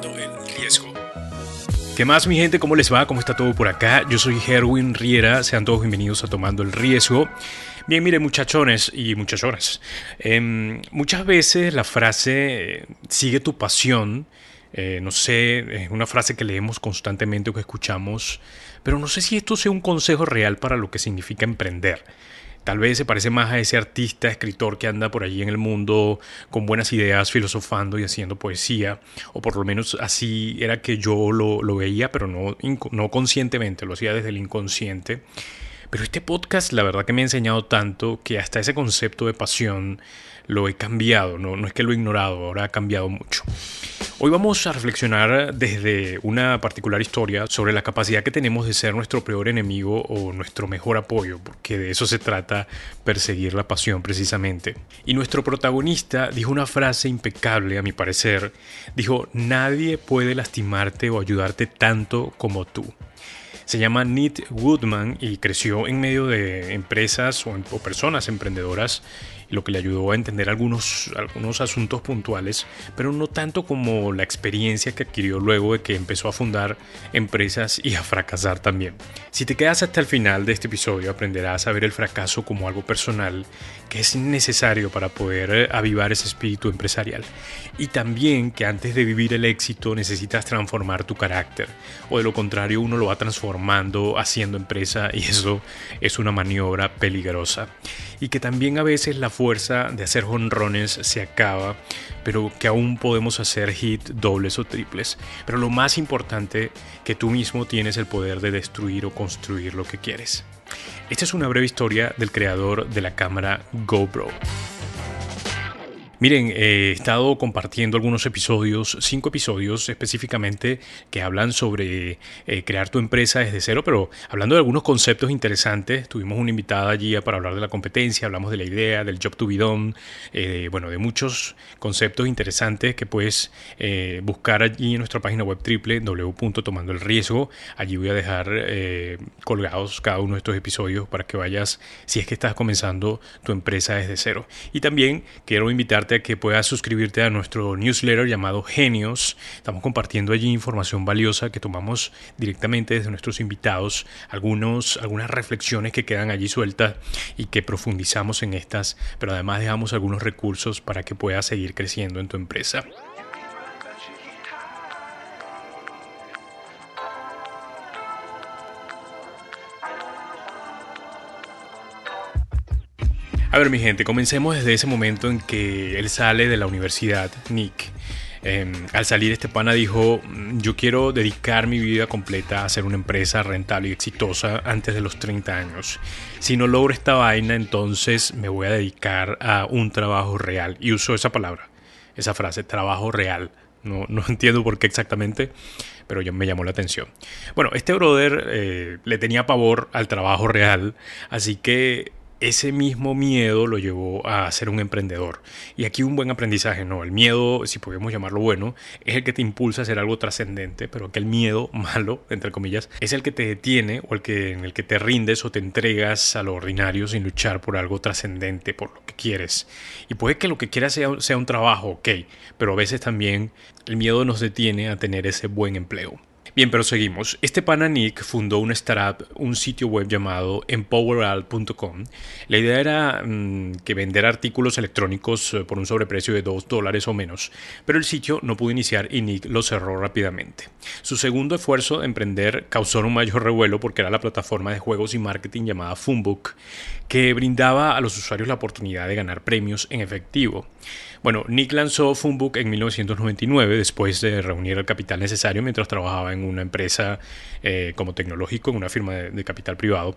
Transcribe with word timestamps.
tomando 0.00 0.42
el 0.42 0.56
riesgo. 0.56 0.92
¿Qué 1.96 2.04
más 2.04 2.26
mi 2.26 2.36
gente? 2.36 2.58
¿Cómo 2.58 2.76
les 2.76 2.92
va? 2.92 3.06
¿Cómo 3.06 3.20
está 3.20 3.34
todo 3.34 3.54
por 3.54 3.68
acá? 3.68 4.06
Yo 4.08 4.18
soy 4.18 4.38
Herwin 4.46 4.94
Riera, 4.94 5.42
sean 5.42 5.64
todos 5.64 5.80
bienvenidos 5.80 6.22
a 6.22 6.28
Tomando 6.28 6.62
el 6.62 6.72
Riesgo. 6.72 7.28
Bien, 7.88 8.04
mire 8.04 8.18
muchachones 8.18 8.92
y 8.94 9.14
muchachonas, 9.14 9.80
em, 10.18 10.82
muchas 10.90 11.24
veces 11.24 11.72
la 11.74 11.84
frase 11.84 12.80
eh, 12.80 12.86
sigue 13.08 13.40
tu 13.40 13.56
pasión, 13.56 14.26
eh, 14.74 15.00
no 15.02 15.10
sé, 15.10 15.84
es 15.84 15.90
una 15.90 16.06
frase 16.06 16.36
que 16.36 16.44
leemos 16.44 16.78
constantemente 16.78 17.50
o 17.50 17.54
que 17.54 17.60
escuchamos, 17.60 18.40
pero 18.82 18.98
no 18.98 19.08
sé 19.08 19.22
si 19.22 19.38
esto 19.38 19.56
sea 19.56 19.72
un 19.72 19.80
consejo 19.80 20.26
real 20.26 20.58
para 20.58 20.76
lo 20.76 20.90
que 20.90 20.98
significa 20.98 21.44
emprender. 21.44 22.04
Tal 22.64 22.78
vez 22.78 22.98
se 22.98 23.04
parece 23.04 23.30
más 23.30 23.50
a 23.50 23.58
ese 23.58 23.76
artista, 23.76 24.28
escritor 24.28 24.78
que 24.78 24.86
anda 24.86 25.10
por 25.10 25.24
allí 25.24 25.42
en 25.42 25.48
el 25.48 25.56
mundo 25.56 26.20
con 26.50 26.66
buenas 26.66 26.92
ideas, 26.92 27.30
filosofando 27.30 27.98
y 27.98 28.04
haciendo 28.04 28.36
poesía, 28.36 29.00
o 29.32 29.40
por 29.40 29.56
lo 29.56 29.64
menos 29.64 29.96
así 30.00 30.56
era 30.60 30.82
que 30.82 30.98
yo 30.98 31.32
lo, 31.32 31.62
lo 31.62 31.76
veía, 31.76 32.12
pero 32.12 32.26
no, 32.26 32.56
no 32.90 33.10
conscientemente, 33.10 33.86
lo 33.86 33.94
hacía 33.94 34.12
desde 34.12 34.28
el 34.28 34.36
inconsciente. 34.36 35.22
Pero 35.90 36.04
este 36.04 36.20
podcast 36.20 36.72
la 36.72 36.82
verdad 36.82 37.06
que 37.06 37.14
me 37.14 37.22
ha 37.22 37.24
enseñado 37.24 37.64
tanto 37.64 38.20
que 38.22 38.38
hasta 38.38 38.60
ese 38.60 38.74
concepto 38.74 39.24
de 39.26 39.32
pasión 39.32 40.02
lo 40.46 40.68
he 40.68 40.74
cambiado, 40.74 41.38
no, 41.38 41.56
no 41.56 41.66
es 41.66 41.72
que 41.72 41.82
lo 41.82 41.92
he 41.92 41.94
ignorado, 41.94 42.44
ahora 42.44 42.64
ha 42.64 42.68
cambiado 42.68 43.08
mucho. 43.08 43.42
Hoy 44.18 44.30
vamos 44.30 44.66
a 44.66 44.72
reflexionar 44.72 45.54
desde 45.54 46.18
una 46.22 46.60
particular 46.60 47.00
historia 47.00 47.46
sobre 47.46 47.72
la 47.72 47.82
capacidad 47.82 48.22
que 48.22 48.30
tenemos 48.30 48.66
de 48.66 48.74
ser 48.74 48.94
nuestro 48.94 49.24
peor 49.24 49.48
enemigo 49.48 50.02
o 50.02 50.32
nuestro 50.32 50.66
mejor 50.66 50.96
apoyo, 50.96 51.38
porque 51.38 51.78
de 51.78 51.90
eso 51.90 52.06
se 52.06 52.18
trata 52.18 52.66
perseguir 53.04 53.54
la 53.54 53.68
pasión 53.68 54.02
precisamente. 54.02 54.74
Y 55.06 55.14
nuestro 55.14 55.44
protagonista 55.44 56.28
dijo 56.28 56.50
una 56.50 56.66
frase 56.66 57.08
impecable 57.08 57.78
a 57.78 57.82
mi 57.82 57.92
parecer, 57.92 58.52
dijo, 58.94 59.28
nadie 59.32 59.96
puede 59.96 60.34
lastimarte 60.34 61.08
o 61.08 61.20
ayudarte 61.20 61.66
tanto 61.66 62.34
como 62.36 62.66
tú. 62.66 62.92
Se 63.68 63.78
llama 63.78 64.02
Nit 64.02 64.46
Woodman 64.48 65.18
y 65.20 65.36
creció 65.36 65.88
en 65.88 66.00
medio 66.00 66.26
de 66.26 66.72
empresas 66.72 67.46
o, 67.46 67.50
o 67.50 67.78
personas 67.80 68.26
emprendedoras 68.28 69.02
lo 69.50 69.64
que 69.64 69.72
le 69.72 69.78
ayudó 69.78 70.12
a 70.12 70.14
entender 70.14 70.48
algunos, 70.48 71.10
algunos 71.16 71.60
asuntos 71.60 72.00
puntuales, 72.00 72.66
pero 72.96 73.12
no 73.12 73.26
tanto 73.26 73.64
como 73.64 74.12
la 74.12 74.22
experiencia 74.22 74.92
que 74.92 75.04
adquirió 75.04 75.40
luego 75.40 75.72
de 75.72 75.82
que 75.82 75.94
empezó 75.94 76.28
a 76.28 76.32
fundar 76.32 76.76
empresas 77.12 77.80
y 77.82 77.94
a 77.94 78.02
fracasar 78.02 78.60
también. 78.60 78.94
Si 79.30 79.44
te 79.46 79.54
quedas 79.54 79.82
hasta 79.82 80.00
el 80.00 80.06
final 80.06 80.44
de 80.44 80.52
este 80.52 80.66
episodio 80.66 81.10
aprenderás 81.10 81.66
a 81.66 81.72
ver 81.72 81.84
el 81.84 81.92
fracaso 81.92 82.44
como 82.44 82.68
algo 82.68 82.82
personal 82.82 83.46
que 83.88 84.00
es 84.00 84.16
necesario 84.16 84.90
para 84.90 85.08
poder 85.08 85.50
eh, 85.50 85.68
avivar 85.70 86.12
ese 86.12 86.26
espíritu 86.26 86.68
empresarial 86.68 87.22
y 87.78 87.86
también 87.86 88.50
que 88.50 88.66
antes 88.66 88.94
de 88.94 89.04
vivir 89.04 89.32
el 89.32 89.44
éxito 89.44 89.94
necesitas 89.94 90.44
transformar 90.44 91.04
tu 91.04 91.14
carácter 91.14 91.68
o 92.10 92.18
de 92.18 92.24
lo 92.24 92.32
contrario 92.32 92.80
uno 92.80 92.96
lo 92.96 93.06
va 93.06 93.16
transformando 93.16 94.18
haciendo 94.18 94.56
empresa 94.56 95.10
y 95.12 95.20
eso 95.20 95.60
es 96.00 96.18
una 96.18 96.32
maniobra 96.32 96.94
peligrosa 96.94 97.68
y 98.20 98.28
que 98.28 98.40
también 98.40 98.78
a 98.78 98.82
veces 98.82 99.16
la 99.16 99.30
fuerza 99.38 99.84
de 99.92 100.02
hacer 100.02 100.24
honrones 100.24 100.98
se 101.02 101.22
acaba, 101.22 101.76
pero 102.24 102.50
que 102.58 102.66
aún 102.66 102.98
podemos 102.98 103.38
hacer 103.38 103.70
hit 103.70 104.02
dobles 104.08 104.58
o 104.58 104.64
triples. 104.64 105.16
Pero 105.46 105.58
lo 105.58 105.70
más 105.70 105.96
importante, 105.96 106.72
que 107.04 107.14
tú 107.14 107.30
mismo 107.30 107.64
tienes 107.64 107.96
el 107.98 108.06
poder 108.06 108.40
de 108.40 108.50
destruir 108.50 109.06
o 109.06 109.14
construir 109.14 109.74
lo 109.74 109.84
que 109.84 109.98
quieres. 109.98 110.42
Esta 111.08 111.24
es 111.24 111.34
una 111.34 111.46
breve 111.46 111.66
historia 111.66 112.12
del 112.16 112.32
creador 112.32 112.88
de 112.88 113.00
la 113.00 113.14
cámara 113.14 113.60
GoPro. 113.86 114.26
Miren, 116.20 116.52
he 116.56 116.90
estado 116.90 117.38
compartiendo 117.38 117.96
algunos 117.96 118.26
episodios, 118.26 118.98
cinco 119.02 119.28
episodios 119.28 119.88
específicamente, 119.88 120.80
que 121.12 121.22
hablan 121.22 121.52
sobre 121.52 122.18
eh, 122.48 122.64
crear 122.64 122.88
tu 122.88 122.98
empresa 122.98 123.38
desde 123.38 123.60
cero, 123.60 123.84
pero 123.84 124.10
hablando 124.28 124.56
de 124.56 124.58
algunos 124.58 124.82
conceptos 124.82 125.30
interesantes. 125.30 126.08
Tuvimos 126.08 126.36
una 126.36 126.50
invitada 126.50 126.90
allí 126.90 127.16
para 127.20 127.36
hablar 127.36 127.54
de 127.54 127.60
la 127.60 127.68
competencia, 127.68 128.26
hablamos 128.26 128.50
de 128.50 128.56
la 128.56 128.64
idea, 128.64 129.04
del 129.04 129.20
job 129.22 129.36
to 129.36 129.46
be 129.46 129.58
done, 129.58 129.94
eh, 130.32 130.66
bueno, 130.72 130.90
de 130.90 130.98
muchos 130.98 131.54
conceptos 131.78 132.26
interesantes 132.26 132.96
que 132.96 133.06
puedes 133.06 133.52
eh, 133.78 134.20
buscar 134.24 134.64
allí 134.64 134.94
en 134.94 134.98
nuestra 134.98 135.20
página 135.20 135.44
web 135.44 135.62
triple 135.62 136.00
www.tomandoelriesgo. 136.00 137.48
Allí 137.76 137.96
voy 137.96 138.08
a 138.08 138.14
dejar 138.14 138.50
colgados 139.44 140.00
cada 140.00 140.18
uno 140.18 140.34
de 140.34 140.38
estos 140.38 140.56
episodios 140.56 141.06
para 141.06 141.24
que 141.28 141.36
vayas, 141.36 141.78
si 142.06 142.18
es 142.18 142.26
que 142.26 142.34
estás 142.34 142.54
comenzando 142.54 143.20
tu 143.44 143.52
empresa 143.52 143.94
desde 143.94 144.16
cero. 144.16 144.48
Y 144.72 144.80
también 144.80 145.22
quiero 145.44 145.70
invitarte 145.70 146.07
que 146.08 146.36
puedas 146.38 146.66
suscribirte 146.66 147.22
a 147.22 147.28
nuestro 147.28 147.76
newsletter 147.76 148.26
llamado 148.26 148.62
Genios. 148.62 149.36
Estamos 149.56 149.82
compartiendo 149.82 150.32
allí 150.32 150.48
información 150.48 151.04
valiosa 151.04 151.50
que 151.50 151.60
tomamos 151.60 152.12
directamente 152.38 152.94
desde 152.94 153.10
nuestros 153.10 153.40
invitados, 153.40 154.06
algunos, 154.30 154.96
algunas 154.96 155.28
reflexiones 155.28 155.92
que 155.92 156.06
quedan 156.06 156.30
allí 156.30 156.48
sueltas 156.48 156.96
y 157.36 157.46
que 157.46 157.62
profundizamos 157.62 158.42
en 158.42 158.54
estas, 158.54 158.96
pero 159.18 159.32
además 159.32 159.60
dejamos 159.60 159.92
algunos 159.92 160.22
recursos 160.22 160.80
para 160.80 161.02
que 161.02 161.14
puedas 161.14 161.44
seguir 161.44 161.74
creciendo 161.74 162.20
en 162.20 162.28
tu 162.28 162.38
empresa. 162.38 162.84
A 173.58 173.60
ver, 173.60 173.70
mi 173.70 173.80
gente, 173.80 174.04
comencemos 174.04 174.54
desde 174.54 174.72
ese 174.72 174.86
momento 174.86 175.28
en 175.28 175.40
que 175.40 175.98
él 175.98 176.08
sale 176.10 176.46
de 176.46 176.56
la 176.56 176.68
universidad, 176.68 177.28
Nick. 177.50 177.90
Em, 178.44 178.72
al 178.92 179.04
salir 179.04 179.32
este 179.32 179.48
pana 179.48 179.72
dijo, 179.72 180.20
mm, 180.22 180.60
yo 180.60 180.76
quiero 180.76 181.10
dedicar 181.10 181.66
mi 181.66 181.80
vida 181.80 182.06
completa 182.06 182.60
a 182.60 182.66
hacer 182.66 182.84
una 182.84 182.94
empresa 182.94 183.42
rentable 183.42 183.88
y 183.88 183.92
exitosa 183.92 184.62
antes 184.64 184.94
de 184.94 185.00
los 185.00 185.18
30 185.18 185.58
años. 185.58 185.98
Si 186.38 186.56
no 186.56 186.68
logro 186.68 186.94
esta 186.94 187.14
vaina, 187.14 187.56
entonces 187.56 188.32
me 188.32 188.48
voy 188.48 188.68
a 188.68 188.70
dedicar 188.70 189.38
a 189.40 189.66
un 189.68 189.90
trabajo 189.90 190.38
real. 190.38 190.76
Y 190.78 190.92
usó 190.92 191.16
esa 191.16 191.32
palabra, 191.32 191.68
esa 192.14 192.34
frase, 192.34 192.62
trabajo 192.62 193.10
real. 193.10 193.50
No, 193.82 194.06
no 194.08 194.22
entiendo 194.28 194.62
por 194.62 194.78
qué 194.78 194.86
exactamente, 194.86 195.50
pero 196.06 196.22
ya 196.22 196.30
me 196.30 196.46
llamó 196.46 196.62
la 196.62 196.70
atención. 196.70 197.08
Bueno, 197.56 197.70
este 197.74 197.92
brother 197.92 198.44
eh, 198.52 198.98
le 199.02 199.18
tenía 199.18 199.46
pavor 199.46 199.88
al 199.92 200.06
trabajo 200.06 200.46
real, 200.46 200.94
así 201.28 201.56
que 201.56 202.12
ese 202.40 202.72
mismo 202.72 203.14
miedo 203.14 203.66
lo 203.66 203.78
llevó 203.78 204.26
a 204.26 204.50
ser 204.52 204.68
un 204.68 204.80
emprendedor. 204.80 205.42
Y 205.76 205.84
aquí 205.84 206.02
un 206.02 206.16
buen 206.16 206.30
aprendizaje, 206.30 206.84
¿no? 206.84 207.02
El 207.02 207.10
miedo, 207.10 207.66
si 207.66 207.78
podemos 207.78 208.12
llamarlo 208.12 208.40
bueno, 208.40 208.74
es 209.04 209.16
el 209.16 209.24
que 209.24 209.32
te 209.32 209.42
impulsa 209.42 209.80
a 209.80 209.84
hacer 209.84 209.98
algo 209.98 210.18
trascendente, 210.18 210.88
pero 210.88 211.10
que 211.10 211.18
el 211.18 211.26
miedo 211.26 211.70
malo, 211.72 212.24
entre 212.30 212.50
comillas, 212.50 212.88
es 213.00 213.12
el 213.12 213.22
que 213.22 213.32
te 213.32 213.46
detiene 213.46 214.02
o 214.08 214.14
el 214.14 214.22
que, 214.22 214.52
en 214.52 214.64
el 214.64 214.72
que 214.72 214.82
te 214.82 214.98
rindes 214.98 215.44
o 215.44 215.50
te 215.50 215.58
entregas 215.58 216.36
a 216.36 216.42
lo 216.42 216.54
ordinario 216.54 217.08
sin 217.08 217.24
luchar 217.24 217.60
por 217.60 217.76
algo 217.76 218.00
trascendente, 218.00 218.74
por 218.74 218.94
lo 218.94 219.04
que 219.04 219.14
quieres. 219.14 219.66
Y 220.08 220.14
puede 220.14 220.38
que 220.38 220.48
lo 220.48 220.58
que 220.58 220.70
quieras 220.70 220.92
sea, 220.92 221.08
sea 221.18 221.36
un 221.36 221.46
trabajo, 221.46 221.88
ok, 221.88 222.08
pero 222.56 222.72
a 222.72 222.76
veces 222.76 223.00
también 223.00 223.50
el 223.86 223.96
miedo 223.96 224.24
nos 224.24 224.40
detiene 224.40 224.88
a 224.88 224.96
tener 224.96 225.26
ese 225.26 225.46
buen 225.46 225.76
empleo. 225.76 226.20
Bien, 226.58 226.72
pero 226.72 226.82
seguimos. 226.82 227.38
Este 227.40 227.62
pana 227.62 227.88
Nick 227.88 228.24
fundó 228.24 228.58
una 228.58 228.72
startup, 228.72 229.28
un 229.36 229.54
sitio 229.54 229.86
web 229.86 230.08
llamado 230.08 230.64
empoweral.com. 230.66 232.02
La 232.48 232.58
idea 232.58 232.80
era 232.80 233.22
mm, 233.24 233.76
que 233.84 233.94
vender 233.94 234.26
artículos 234.26 234.76
electrónicos 234.76 235.54
eh, 235.54 235.62
por 235.62 235.78
un 235.78 235.86
sobreprecio 235.86 236.34
de 236.34 236.42
2 236.42 236.66
dólares 236.66 237.06
o 237.06 237.14
menos, 237.14 237.52
pero 237.84 237.96
el 237.96 238.04
sitio 238.04 238.40
no 238.42 238.56
pudo 238.56 238.72
iniciar 238.72 239.06
y 239.14 239.22
Nick 239.22 239.44
lo 239.44 239.62
cerró 239.62 240.00
rápidamente. 240.00 240.64
Su 241.02 241.16
segundo 241.16 241.54
esfuerzo 241.54 242.00
de 242.00 242.06
emprender 242.06 242.66
causó 242.68 242.98
un 242.98 243.14
mayor 243.14 243.44
revuelo 243.44 243.78
porque 243.78 244.02
era 244.02 244.10
la 244.10 244.18
plataforma 244.18 244.72
de 244.72 244.80
juegos 244.80 245.14
y 245.14 245.20
marketing 245.20 245.62
llamada 245.64 245.94
Funbook, 245.94 246.56
que 247.06 247.34
brindaba 247.34 247.96
a 247.96 248.00
los 248.00 248.18
usuarios 248.18 248.48
la 248.48 248.54
oportunidad 248.54 249.06
de 249.06 249.14
ganar 249.14 249.44
premios 249.44 249.86
en 249.90 250.00
efectivo. 250.00 250.66
Bueno, 251.22 251.44
Nick 251.48 251.72
lanzó 251.72 252.14
Funbook 252.14 252.56
en 252.56 252.70
1999 252.70 253.76
después 253.76 254.20
de 254.20 254.40
reunir 254.40 254.78
el 254.78 254.84
capital 254.84 255.18
necesario 255.18 255.62
mientras 255.62 255.88
trabajaba 255.88 256.32
en 256.32 256.44
una 256.44 256.62
empresa 256.62 257.18
eh, 257.62 257.92
como 257.96 258.14
tecnológico, 258.14 258.70
en 258.70 258.76
una 258.76 258.88
firma 258.88 259.14
de, 259.14 259.44
capital 259.44 259.76
privado. 259.76 260.16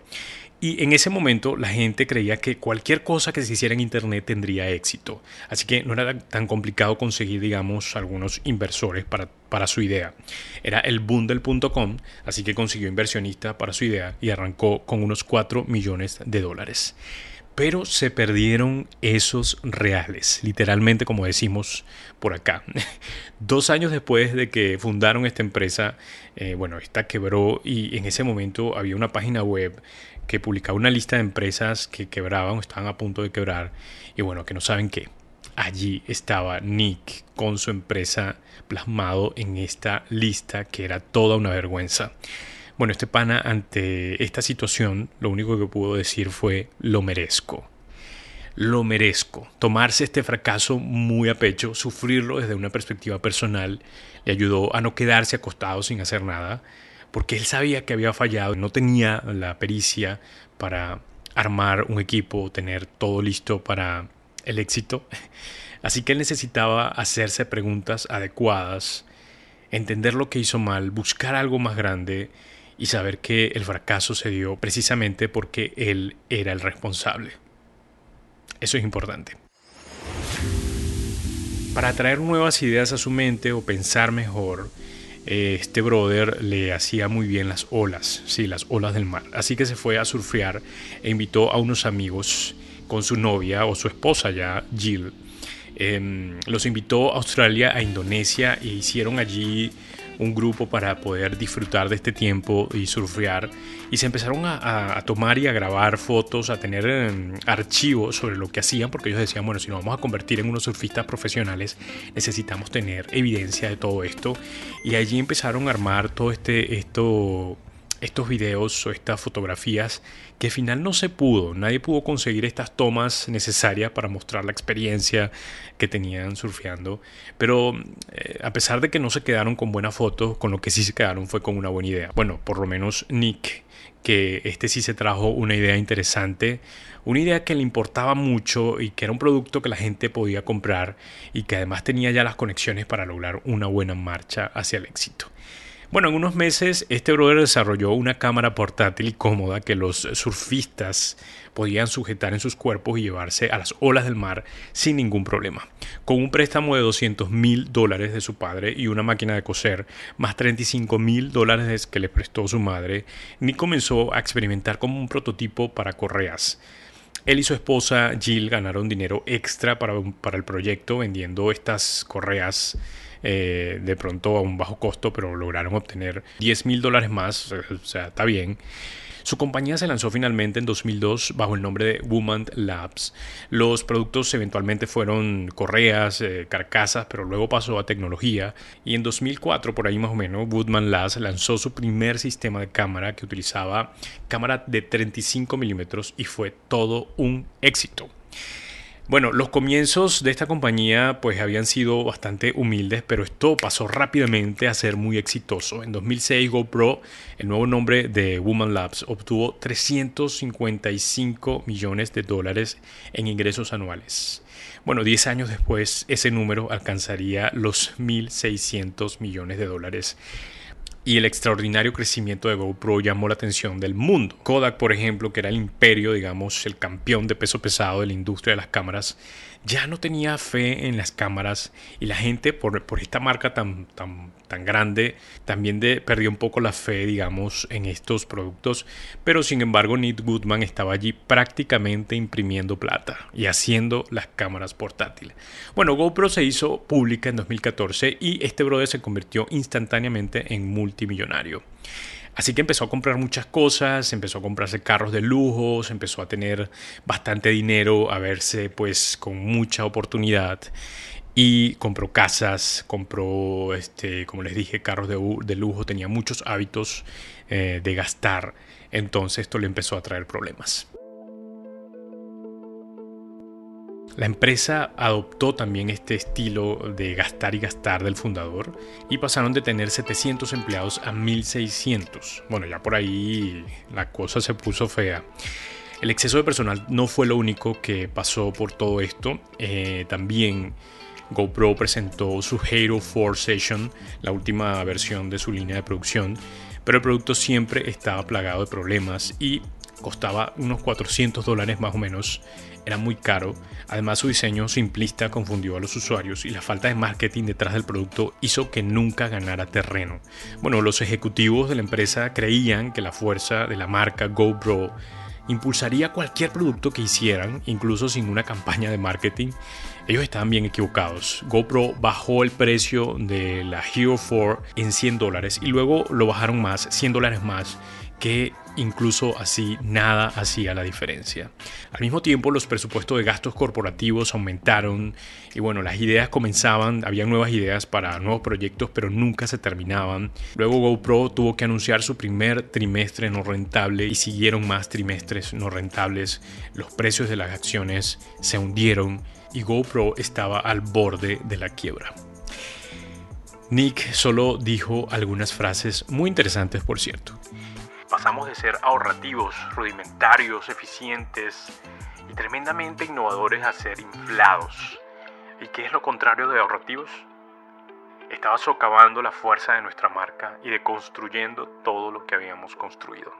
Y 0.60 0.84
en 0.84 0.92
ese 0.92 1.10
momento 1.10 1.56
la 1.56 1.68
gente 1.68 2.06
creía 2.06 2.36
que 2.36 2.56
cualquier 2.58 3.02
cosa 3.02 3.32
que 3.32 3.42
se 3.42 3.52
hiciera 3.52 3.72
en 3.74 3.80
Internet 3.80 4.24
tendría 4.26 4.68
éxito. 4.68 5.20
Así 5.48 5.66
que 5.66 5.82
no 5.82 5.94
era 5.94 6.16
tan 6.18 6.46
complicado 6.46 6.98
conseguir, 6.98 7.40
digamos, 7.40 7.96
algunos 7.96 8.40
inversores 8.44 9.04
para, 9.04 9.28
para 9.48 9.66
su 9.66 9.82
idea. 9.82 10.14
Era 10.62 10.78
el 10.78 11.00
boom 11.00 11.26
del 11.26 11.42
.com, 11.42 11.96
así 12.24 12.44
que 12.44 12.54
consiguió 12.54 12.86
inversionistas 12.86 13.54
para 13.54 13.72
su 13.72 13.84
idea 13.86 14.16
y 14.20 14.30
arrancó 14.30 14.84
con 14.84 15.02
unos 15.02 15.24
4 15.24 15.64
millones 15.64 16.20
de 16.24 16.40
dólares 16.40 16.94
pero 17.54 17.84
se 17.84 18.10
perdieron 18.10 18.88
esos 19.02 19.58
reales, 19.62 20.40
literalmente 20.42 21.04
como 21.04 21.26
decimos 21.26 21.84
por 22.18 22.34
acá. 22.34 22.62
Dos 23.40 23.70
años 23.70 23.90
después 23.90 24.32
de 24.32 24.50
que 24.50 24.78
fundaron 24.78 25.26
esta 25.26 25.42
empresa, 25.42 25.96
eh, 26.36 26.54
bueno, 26.54 26.78
esta 26.78 27.06
quebró 27.06 27.60
y 27.64 27.96
en 27.96 28.06
ese 28.06 28.24
momento 28.24 28.76
había 28.76 28.96
una 28.96 29.12
página 29.12 29.42
web 29.42 29.82
que 30.26 30.40
publicaba 30.40 30.76
una 30.76 30.90
lista 30.90 31.16
de 31.16 31.20
empresas 31.20 31.88
que 31.88 32.08
quebraban 32.08 32.56
o 32.56 32.60
estaban 32.60 32.86
a 32.86 32.96
punto 32.96 33.22
de 33.22 33.30
quebrar 33.30 33.72
y 34.16 34.22
bueno, 34.22 34.44
que 34.44 34.54
no 34.54 34.60
saben 34.60 34.88
qué. 34.88 35.08
allí 35.56 36.02
estaba 36.06 36.60
Nick 36.60 37.24
con 37.36 37.58
su 37.58 37.70
empresa 37.70 38.36
plasmado 38.68 39.34
en 39.36 39.58
esta 39.58 40.04
lista 40.08 40.64
que 40.64 40.84
era 40.84 41.00
toda 41.00 41.36
una 41.36 41.50
vergüenza. 41.50 42.12
Bueno, 42.78 42.92
este 42.92 43.06
pana 43.06 43.38
ante 43.38 44.22
esta 44.24 44.40
situación 44.40 45.10
lo 45.20 45.28
único 45.28 45.58
que 45.58 45.66
pudo 45.66 45.94
decir 45.94 46.30
fue 46.30 46.68
lo 46.80 47.02
merezco. 47.02 47.68
Lo 48.54 48.82
merezco. 48.82 49.48
Tomarse 49.58 50.04
este 50.04 50.22
fracaso 50.22 50.78
muy 50.78 51.28
a 51.28 51.34
pecho, 51.34 51.74
sufrirlo 51.74 52.40
desde 52.40 52.54
una 52.54 52.70
perspectiva 52.70 53.20
personal, 53.20 53.80
le 54.24 54.32
ayudó 54.32 54.74
a 54.74 54.80
no 54.80 54.94
quedarse 54.94 55.36
acostado 55.36 55.82
sin 55.82 56.00
hacer 56.00 56.22
nada, 56.22 56.62
porque 57.10 57.36
él 57.36 57.44
sabía 57.44 57.84
que 57.84 57.92
había 57.92 58.12
fallado, 58.12 58.56
no 58.56 58.70
tenía 58.70 59.22
la 59.26 59.58
pericia 59.58 60.20
para 60.58 61.00
armar 61.34 61.84
un 61.90 62.00
equipo, 62.00 62.50
tener 62.50 62.86
todo 62.86 63.22
listo 63.22 63.62
para 63.62 64.08
el 64.44 64.58
éxito. 64.58 65.06
Así 65.82 66.02
que 66.02 66.12
él 66.12 66.18
necesitaba 66.18 66.88
hacerse 66.88 67.44
preguntas 67.44 68.06
adecuadas, 68.10 69.04
entender 69.70 70.14
lo 70.14 70.30
que 70.30 70.38
hizo 70.38 70.58
mal, 70.58 70.90
buscar 70.90 71.34
algo 71.34 71.58
más 71.58 71.76
grande 71.76 72.30
y 72.82 72.86
saber 72.86 73.18
que 73.18 73.52
el 73.54 73.64
fracaso 73.64 74.12
se 74.16 74.28
dio 74.28 74.56
precisamente 74.56 75.28
porque 75.28 75.72
él 75.76 76.16
era 76.28 76.50
el 76.50 76.58
responsable. 76.58 77.30
Eso 78.60 78.76
es 78.76 78.82
importante. 78.82 79.36
Para 81.74 81.92
traer 81.92 82.18
nuevas 82.18 82.60
ideas 82.60 82.90
a 82.90 82.98
su 82.98 83.08
mente 83.08 83.52
o 83.52 83.64
pensar 83.64 84.10
mejor, 84.10 84.68
eh, 85.26 85.58
este 85.60 85.80
brother 85.80 86.42
le 86.42 86.72
hacía 86.72 87.06
muy 87.06 87.28
bien 87.28 87.48
las 87.48 87.68
olas, 87.70 88.24
sí, 88.26 88.48
las 88.48 88.66
olas 88.68 88.94
del 88.94 89.04
mar. 89.04 89.22
Así 89.32 89.54
que 89.54 89.64
se 89.64 89.76
fue 89.76 89.96
a 89.96 90.04
surfear 90.04 90.60
e 91.04 91.10
invitó 91.10 91.52
a 91.52 91.58
unos 91.58 91.86
amigos 91.86 92.56
con 92.88 93.04
su 93.04 93.14
novia 93.14 93.64
o 93.64 93.76
su 93.76 93.86
esposa 93.86 94.32
ya, 94.32 94.64
Jill. 94.76 95.12
Em, 95.76 96.40
los 96.48 96.66
invitó 96.66 97.12
a 97.12 97.18
Australia, 97.18 97.76
a 97.76 97.80
Indonesia 97.80 98.58
e 98.60 98.66
hicieron 98.66 99.20
allí 99.20 99.70
un 100.18 100.34
grupo 100.34 100.66
para 100.66 101.00
poder 101.00 101.38
disfrutar 101.38 101.88
de 101.88 101.96
este 101.96 102.12
tiempo 102.12 102.68
y 102.72 102.86
surfear. 102.86 103.50
Y 103.90 103.96
se 103.98 104.06
empezaron 104.06 104.42
a, 104.44 105.02
tomar 105.06 105.38
y 105.38 105.46
a 105.46 105.52
grabar 105.52 105.98
fotos, 105.98 106.50
a 106.50 106.58
tener 106.58 106.86
em, 106.86 107.34
archivos 107.46 108.16
sobre 108.16 108.36
lo 108.36 108.48
que 108.48 108.60
hacían, 108.60 108.90
porque 108.90 109.10
ellos 109.10 109.20
decían, 109.20 109.44
bueno, 109.44 109.60
si 109.60 109.68
nos 109.68 109.80
vamos 109.80 109.98
a 109.98 110.00
convertir 110.00 110.40
en 110.40 110.48
unos 110.48 110.62
surfistas 110.62 111.04
profesionales, 111.04 111.76
necesitamos 112.14 112.70
tener 112.70 113.06
evidencia 113.12 113.68
de 113.68 113.76
todo 113.76 114.04
esto. 114.04 114.34
Y 114.84 114.94
allí 114.94 115.18
empezaron 115.18 115.68
a 115.68 115.70
armar 115.70 116.10
todo 116.10 116.32
este, 116.32 116.78
esto 116.78 117.58
estos 118.02 118.28
videos 118.28 118.84
o 118.86 118.90
estas 118.90 119.20
fotografías 119.20 120.02
que 120.38 120.48
al 120.48 120.50
final 120.50 120.82
no 120.82 120.92
se 120.92 121.08
pudo, 121.08 121.54
nadie 121.54 121.78
pudo 121.78 122.02
conseguir 122.02 122.44
estas 122.44 122.76
tomas 122.76 123.28
necesarias 123.28 123.92
para 123.92 124.08
mostrar 124.08 124.44
la 124.44 124.50
experiencia 124.50 125.30
que 125.78 125.86
tenían 125.86 126.34
surfeando, 126.34 127.00
pero 127.38 127.74
eh, 128.10 128.40
a 128.42 128.52
pesar 128.52 128.80
de 128.80 128.90
que 128.90 128.98
no 128.98 129.08
se 129.08 129.22
quedaron 129.22 129.54
con 129.54 129.70
buenas 129.70 129.94
fotos, 129.94 130.36
con 130.36 130.50
lo 130.50 130.60
que 130.60 130.70
sí 130.70 130.82
se 130.82 130.92
quedaron 130.92 131.28
fue 131.28 131.42
con 131.42 131.56
una 131.56 131.68
buena 131.68 131.88
idea. 131.88 132.10
Bueno, 132.14 132.40
por 132.42 132.58
lo 132.58 132.66
menos 132.66 133.06
Nick, 133.08 133.62
que 134.02 134.42
este 134.44 134.68
sí 134.68 134.82
se 134.82 134.94
trajo 134.94 135.28
una 135.28 135.54
idea 135.54 135.76
interesante, 135.76 136.60
una 137.04 137.20
idea 137.20 137.44
que 137.44 137.54
le 137.54 137.62
importaba 137.62 138.14
mucho 138.14 138.80
y 138.80 138.90
que 138.90 139.04
era 139.04 139.12
un 139.12 139.18
producto 139.18 139.62
que 139.62 139.68
la 139.68 139.76
gente 139.76 140.10
podía 140.10 140.44
comprar 140.44 140.96
y 141.32 141.44
que 141.44 141.56
además 141.56 141.84
tenía 141.84 142.10
ya 142.10 142.24
las 142.24 142.34
conexiones 142.34 142.84
para 142.84 143.06
lograr 143.06 143.42
una 143.44 143.66
buena 143.66 143.94
marcha 143.94 144.46
hacia 144.54 144.78
el 144.78 144.86
éxito. 144.86 145.26
Bueno, 145.92 146.08
en 146.08 146.14
unos 146.14 146.34
meses 146.34 146.86
este 146.88 147.12
brother 147.12 147.40
desarrolló 147.40 147.90
una 147.90 148.18
cámara 148.18 148.54
portátil 148.54 149.08
y 149.08 149.12
cómoda 149.12 149.60
que 149.60 149.74
los 149.74 150.08
surfistas 150.14 151.18
podían 151.52 151.86
sujetar 151.86 152.32
en 152.32 152.40
sus 152.40 152.56
cuerpos 152.56 152.98
y 152.98 153.02
llevarse 153.02 153.50
a 153.50 153.58
las 153.58 153.74
olas 153.78 154.04
del 154.04 154.16
mar 154.16 154.44
sin 154.72 154.96
ningún 154.96 155.22
problema. 155.22 155.68
Con 156.06 156.16
un 156.16 156.30
préstamo 156.30 156.76
de 156.76 156.80
200 156.80 157.28
mil 157.28 157.74
dólares 157.74 158.14
de 158.14 158.22
su 158.22 158.36
padre 158.36 158.72
y 158.74 158.86
una 158.86 159.02
máquina 159.02 159.34
de 159.34 159.42
coser, 159.42 159.86
más 160.16 160.34
35 160.34 160.98
mil 160.98 161.30
dólares 161.30 161.86
que 161.86 162.00
le 162.00 162.08
prestó 162.08 162.48
su 162.48 162.58
madre, 162.58 163.04
Nick 163.40 163.56
comenzó 163.56 164.14
a 164.14 164.18
experimentar 164.18 164.78
como 164.78 164.98
un 164.98 165.08
prototipo 165.08 165.74
para 165.74 165.92
correas. 165.92 166.58
Él 167.26 167.38
y 167.38 167.42
su 167.42 167.54
esposa 167.54 168.12
Jill 168.20 168.50
ganaron 168.50 168.88
dinero 168.88 169.22
extra 169.26 169.78
para, 169.78 169.94
para 170.20 170.36
el 170.36 170.44
proyecto 170.44 170.98
vendiendo 170.98 171.50
estas 171.50 172.04
correas 172.04 172.76
eh, 173.22 173.78
de 173.80 173.96
pronto 173.96 174.36
a 174.36 174.40
un 174.40 174.58
bajo 174.58 174.76
costo, 174.78 175.12
pero 175.12 175.36
lograron 175.36 175.74
obtener 175.74 176.24
10 176.40 176.66
mil 176.66 176.82
dólares 176.82 177.10
más, 177.10 177.52
o 177.52 177.84
sea, 177.84 178.08
está 178.08 178.24
bien. 178.24 178.58
Su 179.22 179.36
compañía 179.36 179.78
se 179.78 179.86
lanzó 179.86 180.10
finalmente 180.10 180.58
en 180.58 180.66
2002 180.66 181.34
bajo 181.36 181.54
el 181.54 181.62
nombre 181.62 181.84
de 181.84 182.00
Woman 182.00 182.46
Labs. 182.54 183.14
Los 183.50 183.84
productos 183.84 184.32
eventualmente 184.34 184.86
fueron 184.86 185.48
correas, 185.54 186.20
eh, 186.20 186.46
carcasas, 186.48 187.06
pero 187.08 187.24
luego 187.24 187.48
pasó 187.48 187.78
a 187.78 187.86
tecnología 187.86 188.54
y 188.84 188.94
en 188.94 189.02
2004, 189.02 189.74
por 189.74 189.86
ahí 189.86 189.98
más 189.98 190.10
o 190.10 190.14
menos, 190.14 190.48
Woodman 190.48 190.90
Labs 190.90 191.16
lanzó 191.16 191.58
su 191.58 191.72
primer 191.72 192.18
sistema 192.18 192.60
de 192.60 192.68
cámara 192.68 193.14
que 193.14 193.24
utilizaba 193.24 193.92
cámara 194.28 194.64
de 194.66 194.82
35 194.82 195.56
milímetros 195.56 196.14
y 196.16 196.24
fue 196.24 196.54
todo 196.68 197.12
un 197.16 197.46
éxito. 197.60 198.08
Bueno, 199.12 199.30
los 199.30 199.50
comienzos 199.50 200.22
de 200.22 200.30
esta 200.30 200.46
compañía 200.46 201.18
pues 201.20 201.38
habían 201.38 201.66
sido 201.66 202.02
bastante 202.02 202.54
humildes, 202.56 203.02
pero 203.02 203.24
esto 203.24 203.58
pasó 203.58 203.86
rápidamente 203.86 204.68
a 204.68 204.74
ser 204.74 204.96
muy 204.96 205.18
exitoso. 205.18 205.82
En 205.82 205.92
2006 205.92 206.50
GoPro, 206.50 207.02
el 207.36 207.48
nuevo 207.48 207.66
nombre 207.66 208.08
de 208.08 208.38
Woman 208.38 208.72
Labs, 208.72 209.04
obtuvo 209.06 209.54
355 209.56 211.64
millones 211.66 212.14
de 212.14 212.22
dólares 212.22 212.78
en 213.12 213.26
ingresos 213.26 213.74
anuales. 213.74 214.42
Bueno, 214.86 215.04
10 215.04 215.26
años 215.26 215.50
después 215.50 216.06
ese 216.08 216.30
número 216.30 216.72
alcanzaría 216.72 217.50
los 217.52 217.94
1.600 217.98 219.20
millones 219.20 219.58
de 219.58 219.66
dólares 219.66 220.16
y 221.04 221.16
el 221.16 221.24
extraordinario 221.24 221.92
crecimiento 221.92 222.48
de 222.48 222.54
GoPro 222.54 223.00
llamó 223.00 223.28
la 223.28 223.34
atención 223.34 223.80
del 223.80 223.94
mundo. 223.94 224.36
Kodak, 224.42 224.76
por 224.76 224.92
ejemplo, 224.92 225.32
que 225.32 225.40
era 225.40 225.48
el 225.48 225.56
imperio, 225.56 226.12
digamos, 226.12 226.64
el 226.66 226.78
campeón 226.78 227.26
de 227.26 227.34
peso 227.34 227.60
pesado 227.60 228.00
de 228.00 228.06
la 228.06 228.12
industria 228.12 228.52
de 228.52 228.58
las 228.58 228.68
cámaras, 228.68 229.18
ya 229.64 229.86
no 229.86 229.98
tenía 229.98 230.38
fe 230.38 230.86
en 230.86 230.96
las 230.96 231.12
cámaras 231.12 231.72
y 232.00 232.06
la 232.06 232.16
gente 232.16 232.52
por, 232.52 232.82
por 232.84 233.00
esta 233.00 233.20
marca 233.20 233.54
tan, 233.54 233.86
tan, 233.86 234.32
tan 234.48 234.64
grande 234.64 235.16
también 235.44 235.80
de, 235.80 236.00
perdió 236.00 236.28
un 236.28 236.36
poco 236.36 236.60
la 236.60 236.72
fe, 236.72 237.06
digamos, 237.06 237.66
en 237.70 237.86
estos 237.86 238.26
productos. 238.26 238.86
Pero 239.24 239.42
sin 239.42 239.62
embargo, 239.62 239.96
Nick 239.96 240.22
Goodman 240.22 240.62
estaba 240.62 240.92
allí 240.92 241.12
prácticamente 241.12 242.16
imprimiendo 242.16 242.78
plata 242.78 243.28
y 243.32 243.46
haciendo 243.46 244.04
las 244.10 244.26
cámaras 244.26 244.74
portátiles. 244.74 245.36
Bueno, 245.74 245.94
GoPro 245.94 246.28
se 246.28 246.42
hizo 246.42 246.82
pública 246.82 247.28
en 247.28 247.36
2014 247.36 248.16
y 248.20 248.44
este 248.44 248.64
brother 248.64 248.88
se 248.88 249.00
convirtió 249.00 249.46
instantáneamente 249.50 250.52
en 250.54 250.66
multimillonario. 250.66 251.62
Así 252.34 252.54
que 252.54 252.62
empezó 252.62 252.84
a 252.84 252.88
comprar 252.88 253.18
muchas 253.18 253.44
cosas, 253.44 254.12
empezó 254.12 254.38
a 254.38 254.42
comprarse 254.42 254.80
carros 254.80 255.12
de 255.12 255.20
lujo, 255.20 255.82
empezó 255.90 256.22
a 256.22 256.28
tener 256.28 256.70
bastante 257.04 257.50
dinero, 257.50 258.10
a 258.10 258.18
verse 258.18 258.70
pues 258.70 259.16
con 259.18 259.36
mucha 259.36 259.84
oportunidad 259.84 260.60
y 261.34 261.74
compró 261.76 262.12
casas, 262.12 262.84
compró, 262.86 263.74
este, 263.74 264.26
como 264.26 264.42
les 264.42 264.54
dije, 264.54 264.82
carros 264.82 265.08
de, 265.08 265.56
lujo, 265.56 265.84
tenía 265.84 266.08
muchos 266.08 266.42
hábitos 266.46 267.04
eh, 267.48 267.80
de 267.82 267.94
gastar, 267.94 268.54
entonces 268.90 269.38
esto 269.42 269.58
le 269.58 269.66
empezó 269.66 269.96
a 269.96 270.02
traer 270.02 270.26
problemas. 270.26 270.91
La 274.16 274.26
empresa 274.26 274.92
adoptó 274.96 275.54
también 275.54 275.88
este 275.88 276.14
estilo 276.14 276.92
de 276.96 277.14
gastar 277.14 277.54
y 277.54 277.60
gastar 277.60 278.04
del 278.04 278.16
fundador 278.16 278.78
y 279.08 279.18
pasaron 279.18 279.52
de 279.52 279.62
tener 279.62 279.90
700 279.90 280.52
empleados 280.52 281.00
a 281.04 281.12
1600. 281.12 282.44
Bueno, 282.50 282.66
ya 282.66 282.82
por 282.82 282.94
ahí 282.94 283.64
la 283.94 284.10
cosa 284.12 284.40
se 284.40 284.52
puso 284.54 284.88
fea. 284.88 285.24
El 286.02 286.10
exceso 286.10 286.36
de 286.36 286.44
personal 286.44 286.84
no 286.88 287.06
fue 287.06 287.26
lo 287.26 287.36
único 287.36 287.80
que 287.80 288.08
pasó 288.08 288.52
por 288.52 288.72
todo 288.72 289.00
esto. 289.00 289.40
Eh, 289.58 290.04
también 290.08 290.74
GoPro 291.30 291.74
presentó 291.74 292.42
su 292.42 292.60
Halo 292.70 292.98
4 292.98 293.34
Session, 293.34 293.90
la 294.20 294.32
última 294.32 294.82
versión 294.84 295.30
de 295.30 295.38
su 295.38 295.52
línea 295.52 295.76
de 295.76 295.82
producción, 295.82 296.36
pero 296.84 296.98
el 296.98 297.02
producto 297.02 297.34
siempre 297.34 297.88
estaba 297.88 298.26
plagado 298.26 298.64
de 298.64 298.70
problemas 298.70 299.34
y 299.38 299.62
costaba 300.02 300.52
unos 300.56 300.82
400 300.82 301.44
dólares 301.44 301.80
más 301.80 301.94
o 301.94 301.98
menos 301.98 302.42
era 302.84 302.96
muy 302.96 303.14
caro. 303.14 303.54
Además 303.88 304.18
su 304.18 304.28
diseño 304.28 304.68
simplista 304.68 305.30
confundió 305.30 305.76
a 305.76 305.80
los 305.80 305.94
usuarios 305.96 306.44
y 306.44 306.50
la 306.50 306.62
falta 306.62 306.88
de 306.88 306.94
marketing 306.94 307.44
detrás 307.44 307.74
del 307.74 307.84
producto 307.84 308.34
hizo 308.40 308.70
que 308.70 308.82
nunca 308.82 309.28
ganara 309.28 309.66
terreno. 309.66 310.20
Bueno, 310.60 310.82
los 310.82 311.00
ejecutivos 311.00 311.68
de 311.68 311.76
la 311.76 311.82
empresa 311.82 312.32
creían 312.34 312.92
que 312.92 313.00
la 313.00 313.12
fuerza 313.12 313.66
de 313.66 313.76
la 313.76 313.86
marca 313.86 314.26
GoPro 314.26 314.92
impulsaría 315.48 316.12
cualquier 316.12 316.50
producto 316.50 316.90
que 316.90 317.02
hicieran, 317.02 317.62
incluso 317.66 318.08
sin 318.08 318.28
una 318.28 318.44
campaña 318.44 318.90
de 318.90 318.98
marketing. 318.98 319.48
Ellos 320.06 320.22
estaban 320.22 320.50
bien 320.50 320.64
equivocados. 320.64 321.44
GoPro 321.48 321.94
bajó 322.00 322.42
el 322.42 322.50
precio 322.50 323.16
de 323.18 323.64
la 323.64 323.82
Hero 323.94 324.16
4 324.16 324.62
en 324.76 324.92
100 324.92 325.18
dólares 325.18 325.60
y 325.62 325.66
luego 325.66 326.04
lo 326.10 326.26
bajaron 326.26 326.60
más, 326.60 326.88
100 326.90 327.12
dólares 327.12 327.42
más 327.42 327.78
que 328.18 328.52
incluso 328.76 329.38
así 329.38 329.78
nada 329.82 330.28
hacía 330.28 330.74
la 330.74 330.82
diferencia. 330.82 331.50
Al 331.92 332.00
mismo 332.00 332.22
tiempo 332.22 332.50
los 332.50 332.66
presupuestos 332.66 333.18
de 333.18 333.24
gastos 333.24 333.54
corporativos 333.54 334.34
aumentaron 334.34 335.14
y 335.54 335.60
bueno, 335.60 335.82
las 335.82 336.00
ideas 336.00 336.28
comenzaban, 336.28 337.04
había 337.04 337.26
nuevas 337.26 337.50
ideas 337.50 337.86
para 337.86 338.18
nuevos 338.18 338.42
proyectos 338.42 338.90
pero 338.92 339.10
nunca 339.10 339.46
se 339.46 339.58
terminaban. 339.58 340.30
Luego 340.56 340.78
GoPro 340.78 341.30
tuvo 341.30 341.56
que 341.56 341.64
anunciar 341.64 342.02
su 342.02 342.16
primer 342.16 342.62
trimestre 342.62 343.30
no 343.30 343.42
rentable 343.42 344.06
y 344.06 344.14
siguieron 344.14 344.66
más 344.66 344.88
trimestres 344.88 345.54
no 345.54 345.70
rentables. 345.70 346.40
Los 346.74 346.92
precios 346.92 347.28
de 347.28 347.36
las 347.36 347.52
acciones 347.52 348.18
se 348.40 348.58
hundieron 348.58 349.22
y 349.52 349.62
GoPro 349.62 350.14
estaba 350.16 350.58
al 350.58 350.80
borde 350.80 351.38
de 351.44 351.56
la 351.56 351.68
quiebra. 351.68 352.14
Nick 353.72 354.12
solo 354.12 354.58
dijo 354.58 355.08
algunas 355.10 355.54
frases 355.54 356.04
muy 356.08 356.28
interesantes, 356.28 356.84
por 356.84 357.00
cierto. 357.00 357.38
Pasamos 358.12 358.46
de 358.46 358.54
ser 358.54 358.78
ahorrativos, 358.82 359.56
rudimentarios, 359.74 360.68
eficientes 360.68 361.80
y 362.28 362.34
tremendamente 362.34 363.06
innovadores 363.06 363.64
a 363.64 363.72
ser 363.72 363.98
inflados. 364.00 365.00
¿Y 365.62 365.68
qué 365.68 365.86
es 365.86 365.92
lo 365.92 366.02
contrario 366.02 366.46
de 366.48 366.60
ahorrativos? 366.60 367.10
Estaba 368.28 368.58
socavando 368.58 369.22
la 369.22 369.32
fuerza 369.32 369.72
de 369.72 369.80
nuestra 369.80 370.10
marca 370.10 370.58
y 370.62 370.68
deconstruyendo 370.68 371.66
todo 371.82 372.10
lo 372.10 372.26
que 372.26 372.34
habíamos 372.34 372.76
construido. 372.76 373.32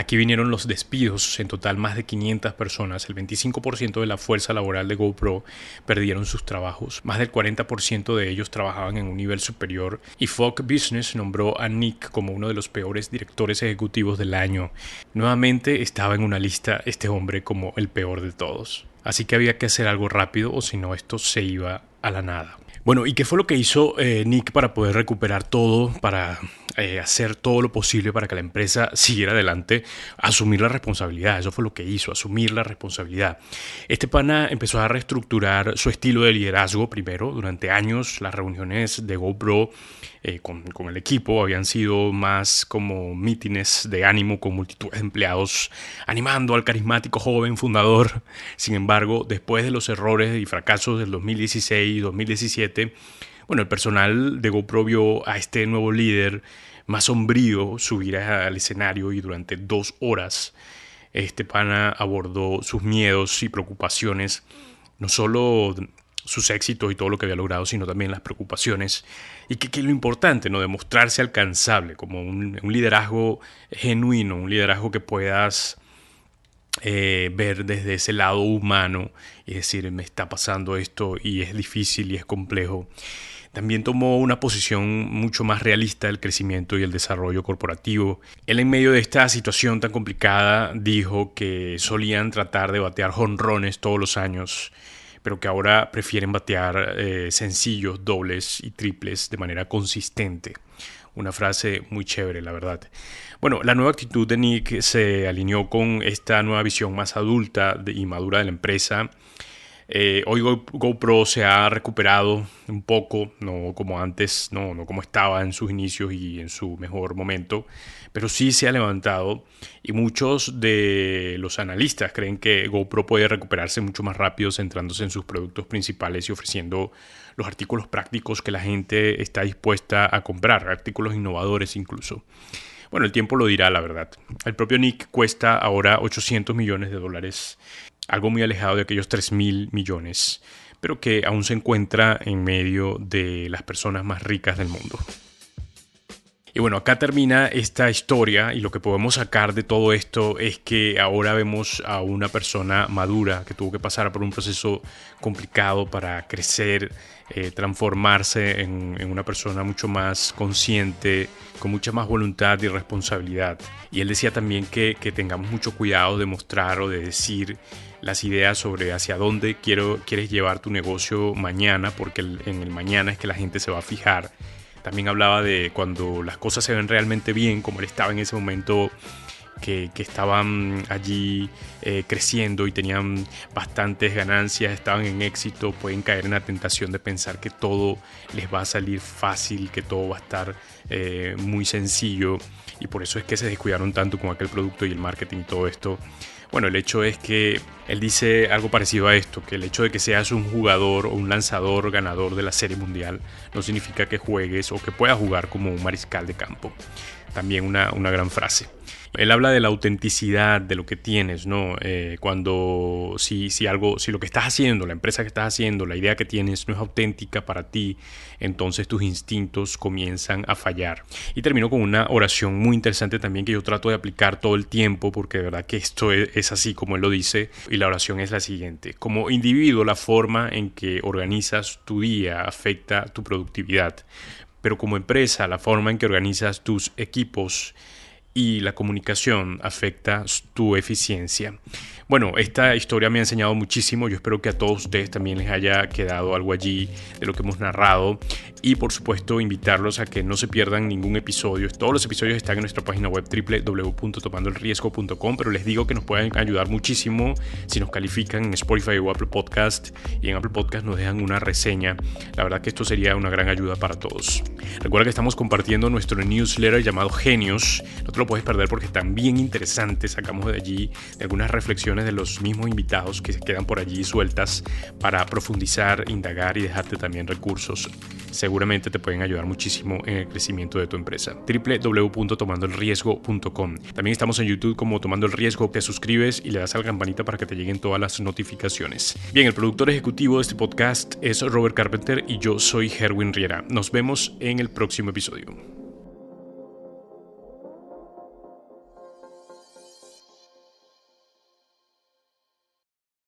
Aquí 0.00 0.16
vinieron 0.16 0.50
los 0.50 0.66
despidos, 0.66 1.38
en 1.40 1.48
total 1.48 1.76
más 1.76 1.94
de 1.94 2.04
500 2.04 2.54
personas, 2.54 3.06
el 3.10 3.14
25% 3.14 4.00
de 4.00 4.06
la 4.06 4.16
fuerza 4.16 4.54
laboral 4.54 4.88
de 4.88 4.94
GoPro 4.94 5.44
perdieron 5.84 6.24
sus 6.24 6.46
trabajos, 6.46 7.02
más 7.04 7.18
del 7.18 7.30
40% 7.30 8.16
de 8.16 8.30
ellos 8.30 8.50
trabajaban 8.50 8.96
en 8.96 9.08
un 9.08 9.18
nivel 9.18 9.40
superior 9.40 10.00
y 10.18 10.26
Fogg 10.26 10.62
Business 10.62 11.14
nombró 11.16 11.60
a 11.60 11.68
Nick 11.68 12.10
como 12.12 12.32
uno 12.32 12.48
de 12.48 12.54
los 12.54 12.70
peores 12.70 13.10
directores 13.10 13.62
ejecutivos 13.62 14.16
del 14.16 14.32
año. 14.32 14.70
Nuevamente 15.12 15.82
estaba 15.82 16.14
en 16.14 16.22
una 16.22 16.38
lista 16.38 16.80
este 16.86 17.10
hombre 17.10 17.44
como 17.44 17.74
el 17.76 17.90
peor 17.90 18.22
de 18.22 18.32
todos. 18.32 18.86
Así 19.04 19.26
que 19.26 19.34
había 19.34 19.58
que 19.58 19.66
hacer 19.66 19.86
algo 19.86 20.08
rápido 20.08 20.50
o 20.54 20.62
si 20.62 20.78
no 20.78 20.94
esto 20.94 21.18
se 21.18 21.42
iba 21.42 21.82
a 22.00 22.10
la 22.10 22.22
nada. 22.22 22.56
Bueno, 22.86 23.04
¿y 23.04 23.12
qué 23.12 23.26
fue 23.26 23.36
lo 23.36 23.46
que 23.46 23.56
hizo 23.56 24.00
eh, 24.00 24.24
Nick 24.26 24.52
para 24.52 24.72
poder 24.72 24.94
recuperar 24.94 25.44
todo, 25.44 25.92
para 26.00 26.38
eh, 26.76 27.00
hacer 27.00 27.36
todo 27.36 27.62
lo 27.62 27.72
posible 27.72 28.12
para 28.12 28.28
que 28.28 28.34
la 28.34 28.40
empresa 28.40 28.90
siguiera 28.94 29.32
adelante? 29.32 29.84
Asumir 30.16 30.60
la 30.60 30.68
responsabilidad, 30.68 31.38
eso 31.38 31.52
fue 31.52 31.64
lo 31.64 31.74
que 31.74 31.84
hizo, 31.84 32.12
asumir 32.12 32.52
la 32.52 32.62
responsabilidad. 32.62 33.38
Este 33.88 34.08
pana 34.08 34.48
empezó 34.50 34.80
a 34.80 34.88
reestructurar 34.88 35.76
su 35.76 35.90
estilo 35.90 36.22
de 36.22 36.32
liderazgo 36.32 36.90
primero. 36.90 37.32
Durante 37.32 37.70
años 37.70 38.20
las 38.20 38.34
reuniones 38.34 39.06
de 39.06 39.16
GoPro 39.16 39.70
eh, 40.22 40.40
con, 40.40 40.62
con, 40.62 40.88
el 40.88 40.96
equipo 40.96 41.42
habían 41.42 41.64
sido 41.64 42.12
más 42.12 42.66
como 42.66 43.14
mítines 43.14 43.88
de 43.90 44.04
ánimo 44.04 44.38
con 44.38 44.54
multitud 44.54 44.90
de 44.90 44.98
empleados 44.98 45.70
animando 46.06 46.54
al 46.54 46.64
carismático 46.64 47.20
joven 47.20 47.56
fundador. 47.56 48.22
Sin 48.56 48.74
embargo, 48.74 49.24
después 49.28 49.64
de 49.64 49.70
los 49.70 49.88
errores 49.88 50.40
y 50.40 50.46
fracasos 50.46 50.98
del 50.98 51.10
2016 51.10 51.96
y 51.96 52.00
2017, 52.00 52.94
bueno, 53.50 53.62
el 53.62 53.68
personal 53.68 54.40
de 54.40 54.48
GoPro 54.48 54.84
vio 54.84 55.28
a 55.28 55.36
este 55.36 55.66
nuevo 55.66 55.90
líder 55.90 56.40
más 56.86 57.06
sombrío 57.06 57.80
subir 57.80 58.16
al 58.16 58.56
escenario 58.56 59.10
y 59.10 59.20
durante 59.20 59.56
dos 59.56 59.96
horas 59.98 60.54
este 61.12 61.44
pana 61.44 61.88
abordó 61.88 62.62
sus 62.62 62.84
miedos 62.84 63.42
y 63.42 63.48
preocupaciones, 63.48 64.44
no 65.00 65.08
solo 65.08 65.74
sus 66.24 66.48
éxitos 66.50 66.92
y 66.92 66.94
todo 66.94 67.08
lo 67.08 67.18
que 67.18 67.26
había 67.26 67.34
logrado, 67.34 67.66
sino 67.66 67.88
también 67.88 68.12
las 68.12 68.20
preocupaciones 68.20 69.04
y 69.48 69.56
que, 69.56 69.68
que 69.68 69.82
lo 69.82 69.90
importante, 69.90 70.48
¿no? 70.48 70.60
Demostrarse 70.60 71.20
alcanzable, 71.20 71.96
como 71.96 72.22
un, 72.22 72.56
liderazgo 72.62 73.40
genuino, 73.72 74.36
un 74.36 74.48
liderazgo 74.48 74.92
que 74.92 75.00
puedas 75.00 75.76
eh, 76.82 77.32
ver 77.34 77.64
desde 77.64 77.94
ese 77.94 78.12
lado 78.12 78.38
humano 78.42 79.10
y 79.44 79.54
decir, 79.54 79.90
me 79.90 80.04
está 80.04 80.28
pasando 80.28 80.76
esto 80.76 81.16
y 81.20 81.42
es 81.42 81.52
difícil 81.52 82.12
y 82.12 82.14
es 82.14 82.24
complejo. 82.24 82.88
También 83.52 83.82
tomó 83.82 84.18
una 84.18 84.38
posición 84.38 85.10
mucho 85.10 85.42
más 85.42 85.62
realista 85.62 86.06
del 86.06 86.20
crecimiento 86.20 86.78
y 86.78 86.84
el 86.84 86.92
desarrollo 86.92 87.42
corporativo. 87.42 88.20
Él 88.46 88.60
en 88.60 88.70
medio 88.70 88.92
de 88.92 89.00
esta 89.00 89.28
situación 89.28 89.80
tan 89.80 89.90
complicada 89.90 90.72
dijo 90.74 91.34
que 91.34 91.76
solían 91.78 92.30
tratar 92.30 92.70
de 92.70 92.78
batear 92.78 93.10
jonrones 93.10 93.80
todos 93.80 93.98
los 93.98 94.16
años, 94.16 94.72
pero 95.22 95.40
que 95.40 95.48
ahora 95.48 95.90
prefieren 95.90 96.30
batear 96.30 96.94
eh, 96.96 97.32
sencillos, 97.32 98.04
dobles 98.04 98.60
y 98.62 98.70
triples 98.70 99.30
de 99.30 99.36
manera 99.36 99.64
consistente. 99.64 100.54
Una 101.16 101.32
frase 101.32 101.82
muy 101.90 102.04
chévere, 102.04 102.42
la 102.42 102.52
verdad. 102.52 102.88
Bueno, 103.40 103.62
la 103.64 103.74
nueva 103.74 103.90
actitud 103.90 104.28
de 104.28 104.36
Nick 104.36 104.80
se 104.80 105.26
alineó 105.26 105.68
con 105.68 106.02
esta 106.04 106.40
nueva 106.44 106.62
visión 106.62 106.94
más 106.94 107.16
adulta 107.16 107.82
y 107.84 108.06
madura 108.06 108.38
de 108.38 108.44
la 108.44 108.50
empresa 108.50 109.10
eh, 109.92 110.22
hoy 110.26 110.40
GoPro 110.40 111.26
se 111.26 111.44
ha 111.44 111.68
recuperado 111.68 112.46
un 112.68 112.82
poco, 112.82 113.32
no 113.40 113.74
como 113.74 114.00
antes, 114.00 114.48
no, 114.52 114.72
no 114.74 114.86
como 114.86 115.02
estaba 115.02 115.42
en 115.42 115.52
sus 115.52 115.70
inicios 115.70 116.12
y 116.12 116.40
en 116.40 116.48
su 116.48 116.76
mejor 116.76 117.14
momento, 117.14 117.66
pero 118.12 118.28
sí 118.28 118.52
se 118.52 118.68
ha 118.68 118.72
levantado 118.72 119.44
y 119.82 119.92
muchos 119.92 120.60
de 120.60 121.36
los 121.38 121.58
analistas 121.58 122.12
creen 122.12 122.38
que 122.38 122.68
GoPro 122.68 123.06
puede 123.06 123.26
recuperarse 123.26 123.80
mucho 123.80 124.02
más 124.02 124.16
rápido 124.16 124.52
centrándose 124.52 125.02
en 125.02 125.10
sus 125.10 125.24
productos 125.24 125.66
principales 125.66 126.28
y 126.28 126.32
ofreciendo 126.32 126.92
los 127.36 127.46
artículos 127.46 127.88
prácticos 127.88 128.42
que 128.42 128.50
la 128.50 128.60
gente 128.60 129.22
está 129.22 129.42
dispuesta 129.42 130.08
a 130.14 130.22
comprar, 130.22 130.68
artículos 130.68 131.14
innovadores 131.14 131.74
incluso. 131.74 132.22
Bueno, 132.90 133.06
el 133.06 133.12
tiempo 133.12 133.36
lo 133.36 133.46
dirá, 133.46 133.70
la 133.70 133.80
verdad. 133.80 134.10
El 134.44 134.56
propio 134.56 134.78
Nick 134.78 135.08
cuesta 135.10 135.56
ahora 135.56 136.00
800 136.00 136.56
millones 136.56 136.90
de 136.90 136.96
dólares 136.96 137.56
algo 138.10 138.30
muy 138.30 138.42
alejado 138.42 138.76
de 138.76 138.82
aquellos 138.82 139.08
3 139.08 139.32
mil 139.32 139.68
millones, 139.72 140.42
pero 140.80 141.00
que 141.00 141.22
aún 141.26 141.44
se 141.44 141.54
encuentra 141.54 142.18
en 142.22 142.44
medio 142.44 142.96
de 143.00 143.48
las 143.48 143.62
personas 143.62 144.04
más 144.04 144.22
ricas 144.22 144.58
del 144.58 144.68
mundo. 144.68 144.98
Y 146.52 146.58
bueno, 146.58 146.76
acá 146.76 146.98
termina 146.98 147.46
esta 147.46 147.90
historia 147.90 148.52
y 148.52 148.60
lo 148.60 148.72
que 148.72 148.80
podemos 148.80 149.14
sacar 149.14 149.54
de 149.54 149.62
todo 149.62 149.92
esto 149.92 150.38
es 150.40 150.58
que 150.58 150.98
ahora 150.98 151.32
vemos 151.32 151.80
a 151.86 152.00
una 152.00 152.28
persona 152.28 152.88
madura 152.88 153.44
que 153.46 153.54
tuvo 153.54 153.70
que 153.70 153.78
pasar 153.78 154.10
por 154.10 154.22
un 154.22 154.30
proceso 154.30 154.82
complicado 155.20 155.86
para 155.86 156.26
crecer, 156.26 156.90
eh, 157.30 157.52
transformarse 157.52 158.62
en, 158.62 159.08
una 159.08 159.24
persona 159.24 159.62
mucho 159.62 159.86
más 159.86 160.34
consciente, 160.36 161.28
con 161.60 161.70
mucha 161.70 161.92
más 161.92 162.08
voluntad 162.08 162.60
y 162.62 162.66
responsabilidad. 162.66 163.60
Y 163.92 164.00
él 164.00 164.08
decía 164.08 164.32
también 164.32 164.66
que, 164.66 164.96
que 164.98 165.12
tengamos 165.12 165.52
mucho 165.52 165.76
cuidado 165.76 166.18
de 166.18 166.26
mostrar 166.26 166.80
o 166.80 166.88
de 166.88 166.98
decir 166.98 167.58
las 168.00 168.24
ideas 168.24 168.58
sobre 168.58 168.92
hacia 168.92 169.16
dónde 169.16 169.56
quiero, 169.56 170.00
quieres 170.06 170.30
llevar 170.30 170.60
tu 170.60 170.70
negocio 170.70 171.34
mañana, 171.34 171.90
porque 171.90 172.20
en 172.20 172.62
el 172.62 172.70
mañana 172.70 173.12
es 173.12 173.18
que 173.18 173.26
la 173.26 173.34
gente 173.34 173.60
se 173.60 173.70
va 173.70 173.78
a 173.78 173.82
fijar. 173.82 174.30
También 174.82 175.08
hablaba 175.08 175.42
de 175.42 175.70
cuando 175.74 176.22
las 176.22 176.38
cosas 176.38 176.64
se 176.64 176.74
ven 176.74 176.88
realmente 176.88 177.32
bien, 177.32 177.62
como 177.62 177.80
él 177.80 177.84
estaba 177.84 178.12
en 178.12 178.18
ese 178.18 178.34
momento 178.34 178.90
que, 179.60 179.90
estaban 179.96 180.82
allí 180.88 181.50
eh, 181.82 182.04
creciendo 182.06 182.66
y 182.66 182.72
tenían 182.72 183.26
bastantes 183.54 184.14
ganancias, 184.14 184.72
estaban 184.72 185.04
en 185.04 185.22
éxito, 185.22 185.72
pueden 185.72 186.02
caer 186.02 186.24
en 186.24 186.32
la 186.32 186.40
tentación 186.40 186.90
de 186.90 186.98
pensar 186.98 187.40
que 187.40 187.50
todo 187.50 187.98
les 188.34 188.52
va 188.52 188.62
a 188.62 188.64
salir 188.64 189.00
fácil, 189.00 189.70
que 189.70 189.82
todo 189.82 190.08
va 190.08 190.16
a 190.16 190.20
estar 190.20 190.54
eh, 190.88 191.36
muy 191.38 191.64
sencillo 191.64 192.38
y 192.80 192.86
por 192.86 193.02
eso 193.02 193.18
es 193.18 193.24
que 193.24 193.36
se 193.36 193.46
descuidaron 193.46 193.92
tanto 193.92 194.18
con 194.18 194.30
aquel 194.30 194.48
producto 194.48 194.86
y 194.86 194.92
el 194.92 194.98
marketing 194.98 195.38
y 195.38 195.44
todo 195.44 195.66
esto. 195.66 195.98
Bueno, 196.52 196.66
el 196.66 196.76
hecho 196.76 197.04
es 197.04 197.16
que 197.16 197.60
él 197.86 198.00
dice 198.00 198.50
algo 198.50 198.70
parecido 198.70 199.06
a 199.06 199.14
esto, 199.14 199.42
que 199.44 199.54
el 199.54 199.62
hecho 199.62 199.84
de 199.84 199.90
que 199.90 199.98
seas 199.98 200.32
un 200.32 200.44
jugador 200.44 201.06
o 201.06 201.10
un 201.10 201.28
lanzador 201.28 201.90
ganador 201.90 202.34
de 202.34 202.42
la 202.42 202.52
Serie 202.52 202.76
Mundial 202.76 203.20
no 203.54 203.62
significa 203.62 204.06
que 204.06 204.18
juegues 204.18 204.72
o 204.72 204.82
que 204.82 204.90
puedas 204.90 205.16
jugar 205.16 205.48
como 205.48 205.70
un 205.70 205.82
mariscal 205.82 206.26
de 206.26 206.34
campo. 206.34 206.72
También 207.34 207.64
una, 207.64 207.92
una 207.92 208.10
gran 208.10 208.30
frase. 208.30 208.68
Él 209.14 209.30
habla 209.32 209.50
de 209.50 209.60
la 209.60 209.68
autenticidad 209.68 210.60
de 210.60 210.76
lo 210.76 210.86
que 210.86 210.96
tienes, 210.96 211.46
¿no? 211.46 211.76
Eh, 211.80 212.16
cuando 212.20 213.14
si, 213.18 213.50
si 213.50 213.66
algo, 213.66 213.98
si 213.98 214.12
lo 214.12 214.20
que 214.20 214.26
estás 214.26 214.44
haciendo, 214.44 214.86
la 214.86 214.92
empresa 214.92 215.22
que 215.22 215.28
estás 215.28 215.48
haciendo, 215.52 215.84
la 215.84 215.96
idea 215.96 216.16
que 216.16 216.24
tienes 216.24 216.68
no 216.68 216.74
es 216.74 216.80
auténtica 216.80 217.44
para 217.44 217.70
ti, 217.70 217.96
entonces 218.38 218.86
tus 218.86 219.02
instintos 219.02 219.76
comienzan 219.76 220.44
a 220.46 220.54
fallar. 220.54 221.04
Y 221.34 221.42
termino 221.42 221.68
con 221.70 221.80
una 221.80 222.06
oración 222.08 222.58
muy 222.58 222.76
interesante 222.76 223.18
también 223.18 223.44
que 223.44 223.52
yo 223.52 223.62
trato 223.62 223.88
de 223.88 223.96
aplicar 223.96 224.40
todo 224.40 224.54
el 224.54 224.66
tiempo, 224.66 225.10
porque 225.10 225.38
de 225.38 225.44
verdad 225.44 225.66
que 225.66 225.76
esto 225.76 226.12
es, 226.12 226.30
es 226.36 226.52
así 226.52 226.74
como 226.74 226.96
él 226.96 227.02
lo 227.02 227.10
dice, 227.10 227.50
y 227.68 227.78
la 227.78 227.88
oración 227.88 228.20
es 228.20 228.30
la 228.30 228.40
siguiente. 228.40 228.94
Como 228.94 229.30
individuo, 229.30 229.84
la 229.84 229.96
forma 229.96 230.48
en 230.48 230.70
que 230.70 231.00
organizas 231.02 231.80
tu 231.84 232.00
día 232.00 232.42
afecta 232.42 233.06
tu 233.06 233.24
productividad, 233.24 233.96
pero 234.60 234.78
como 234.78 234.96
empresa, 234.96 235.48
la 235.48 235.58
forma 235.58 235.90
en 235.90 235.98
que 235.98 236.06
organizas 236.06 236.62
tus 236.62 236.92
equipos 236.96 237.74
y 238.34 238.60
la 238.60 238.74
comunicación 238.74 239.60
afecta 239.62 240.24
tu 240.54 240.76
eficiencia. 240.76 241.54
Bueno, 242.10 242.32
esta 242.38 242.74
historia 242.74 243.08
me 243.08 243.20
ha 243.20 243.22
enseñado 243.22 243.54
muchísimo. 243.54 244.08
Yo 244.08 244.16
espero 244.16 244.42
que 244.42 244.48
a 244.48 244.58
todos 244.58 244.86
ustedes 244.86 245.12
también 245.12 245.38
les 245.38 245.48
haya 245.48 245.88
quedado 245.88 246.34
algo 246.34 246.52
allí 246.52 246.88
de 247.20 247.26
lo 247.26 247.32
que 247.32 247.42
hemos 247.42 247.60
narrado. 247.60 248.18
Y 248.62 248.74
por 248.74 248.92
supuesto, 248.92 249.40
invitarlos 249.40 250.00
a 250.00 250.06
que 250.06 250.24
no 250.24 250.36
se 250.36 250.48
pierdan 250.48 250.88
ningún 250.88 251.14
episodio. 251.16 251.68
Todos 251.68 251.92
los 251.92 252.04
episodios 252.04 252.36
están 252.36 252.56
en 252.56 252.62
nuestra 252.62 252.82
página 252.82 253.08
web 253.08 253.26
www.tomandolriesgo.com. 253.30 255.36
Pero 255.36 255.52
les 255.52 255.64
digo 255.64 255.86
que 255.86 255.94
nos 255.94 256.02
pueden 256.02 256.36
ayudar 256.36 256.68
muchísimo 256.68 257.34
si 257.66 257.78
nos 257.78 257.90
califican 257.90 258.44
en 258.44 258.54
Spotify 258.54 258.98
o 258.98 259.08
Apple 259.08 259.28
Podcast. 259.28 259.96
Y 260.20 260.30
en 260.30 260.36
Apple 260.36 260.50
Podcast 260.50 260.84
nos 260.84 260.96
dejan 260.96 261.22
una 261.22 261.38
reseña. 261.38 261.96
La 262.34 262.42
verdad 262.42 262.60
que 262.60 262.70
esto 262.70 262.84
sería 262.84 263.14
una 263.14 263.30
gran 263.30 263.48
ayuda 263.48 263.76
para 263.76 263.94
todos. 263.94 264.42
Recuerda 264.80 265.04
que 265.04 265.10
estamos 265.10 265.36
compartiendo 265.36 265.88
nuestro 265.90 266.24
newsletter 266.24 266.82
llamado 266.82 267.10
Genios. 267.10 267.84
Puedes 268.30 268.44
perder 268.44 268.68
porque 268.68 268.86
es 268.86 268.92
también 268.92 269.36
interesante. 269.38 270.06
Sacamos 270.06 270.46
de 270.46 270.54
allí 270.54 270.92
algunas 271.20 271.50
reflexiones 271.50 272.04
de 272.04 272.12
los 272.12 272.40
mismos 272.40 272.68
invitados 272.68 273.20
que 273.20 273.32
se 273.32 273.40
quedan 273.40 273.64
por 273.64 273.80
allí 273.80 274.04
sueltas 274.04 274.62
para 275.00 275.26
profundizar, 275.26 276.04
indagar 276.08 276.56
y 276.56 276.62
dejarte 276.62 276.96
también 276.96 277.26
recursos. 277.26 277.90
Seguramente 278.30 278.88
te 278.88 279.00
pueden 279.00 279.22
ayudar 279.22 279.46
muchísimo 279.46 279.98
en 280.06 280.18
el 280.18 280.28
crecimiento 280.28 280.78
de 280.78 280.86
tu 280.86 280.96
empresa. 280.96 281.36
www.tomandolriesgo.com. 281.44 283.76
También 283.94 284.12
estamos 284.12 284.38
en 284.38 284.46
YouTube 284.46 284.76
como 284.76 285.00
Tomando 285.00 285.26
el 285.26 285.32
Riesgo. 285.32 285.68
Te 285.68 285.80
suscribes 285.80 286.40
y 286.44 286.52
le 286.52 286.60
das 286.60 286.76
a 286.76 286.78
la 286.78 286.84
campanita 286.84 287.24
para 287.24 287.36
que 287.36 287.46
te 287.46 287.56
lleguen 287.56 287.80
todas 287.80 288.00
las 288.00 288.20
notificaciones. 288.20 289.18
Bien, 289.32 289.48
el 289.48 289.54
productor 289.54 289.90
ejecutivo 289.90 290.36
de 290.36 290.42
este 290.42 290.54
podcast 290.54 291.16
es 291.20 291.42
Robert 291.42 291.74
Carpenter 291.74 292.24
y 292.28 292.38
yo 292.38 292.60
soy 292.60 292.92
Herwin 292.96 293.32
Riera. 293.32 293.64
Nos 293.68 293.90
vemos 293.90 294.36
en 294.38 294.60
el 294.60 294.70
próximo 294.70 295.10
episodio. 295.10 295.79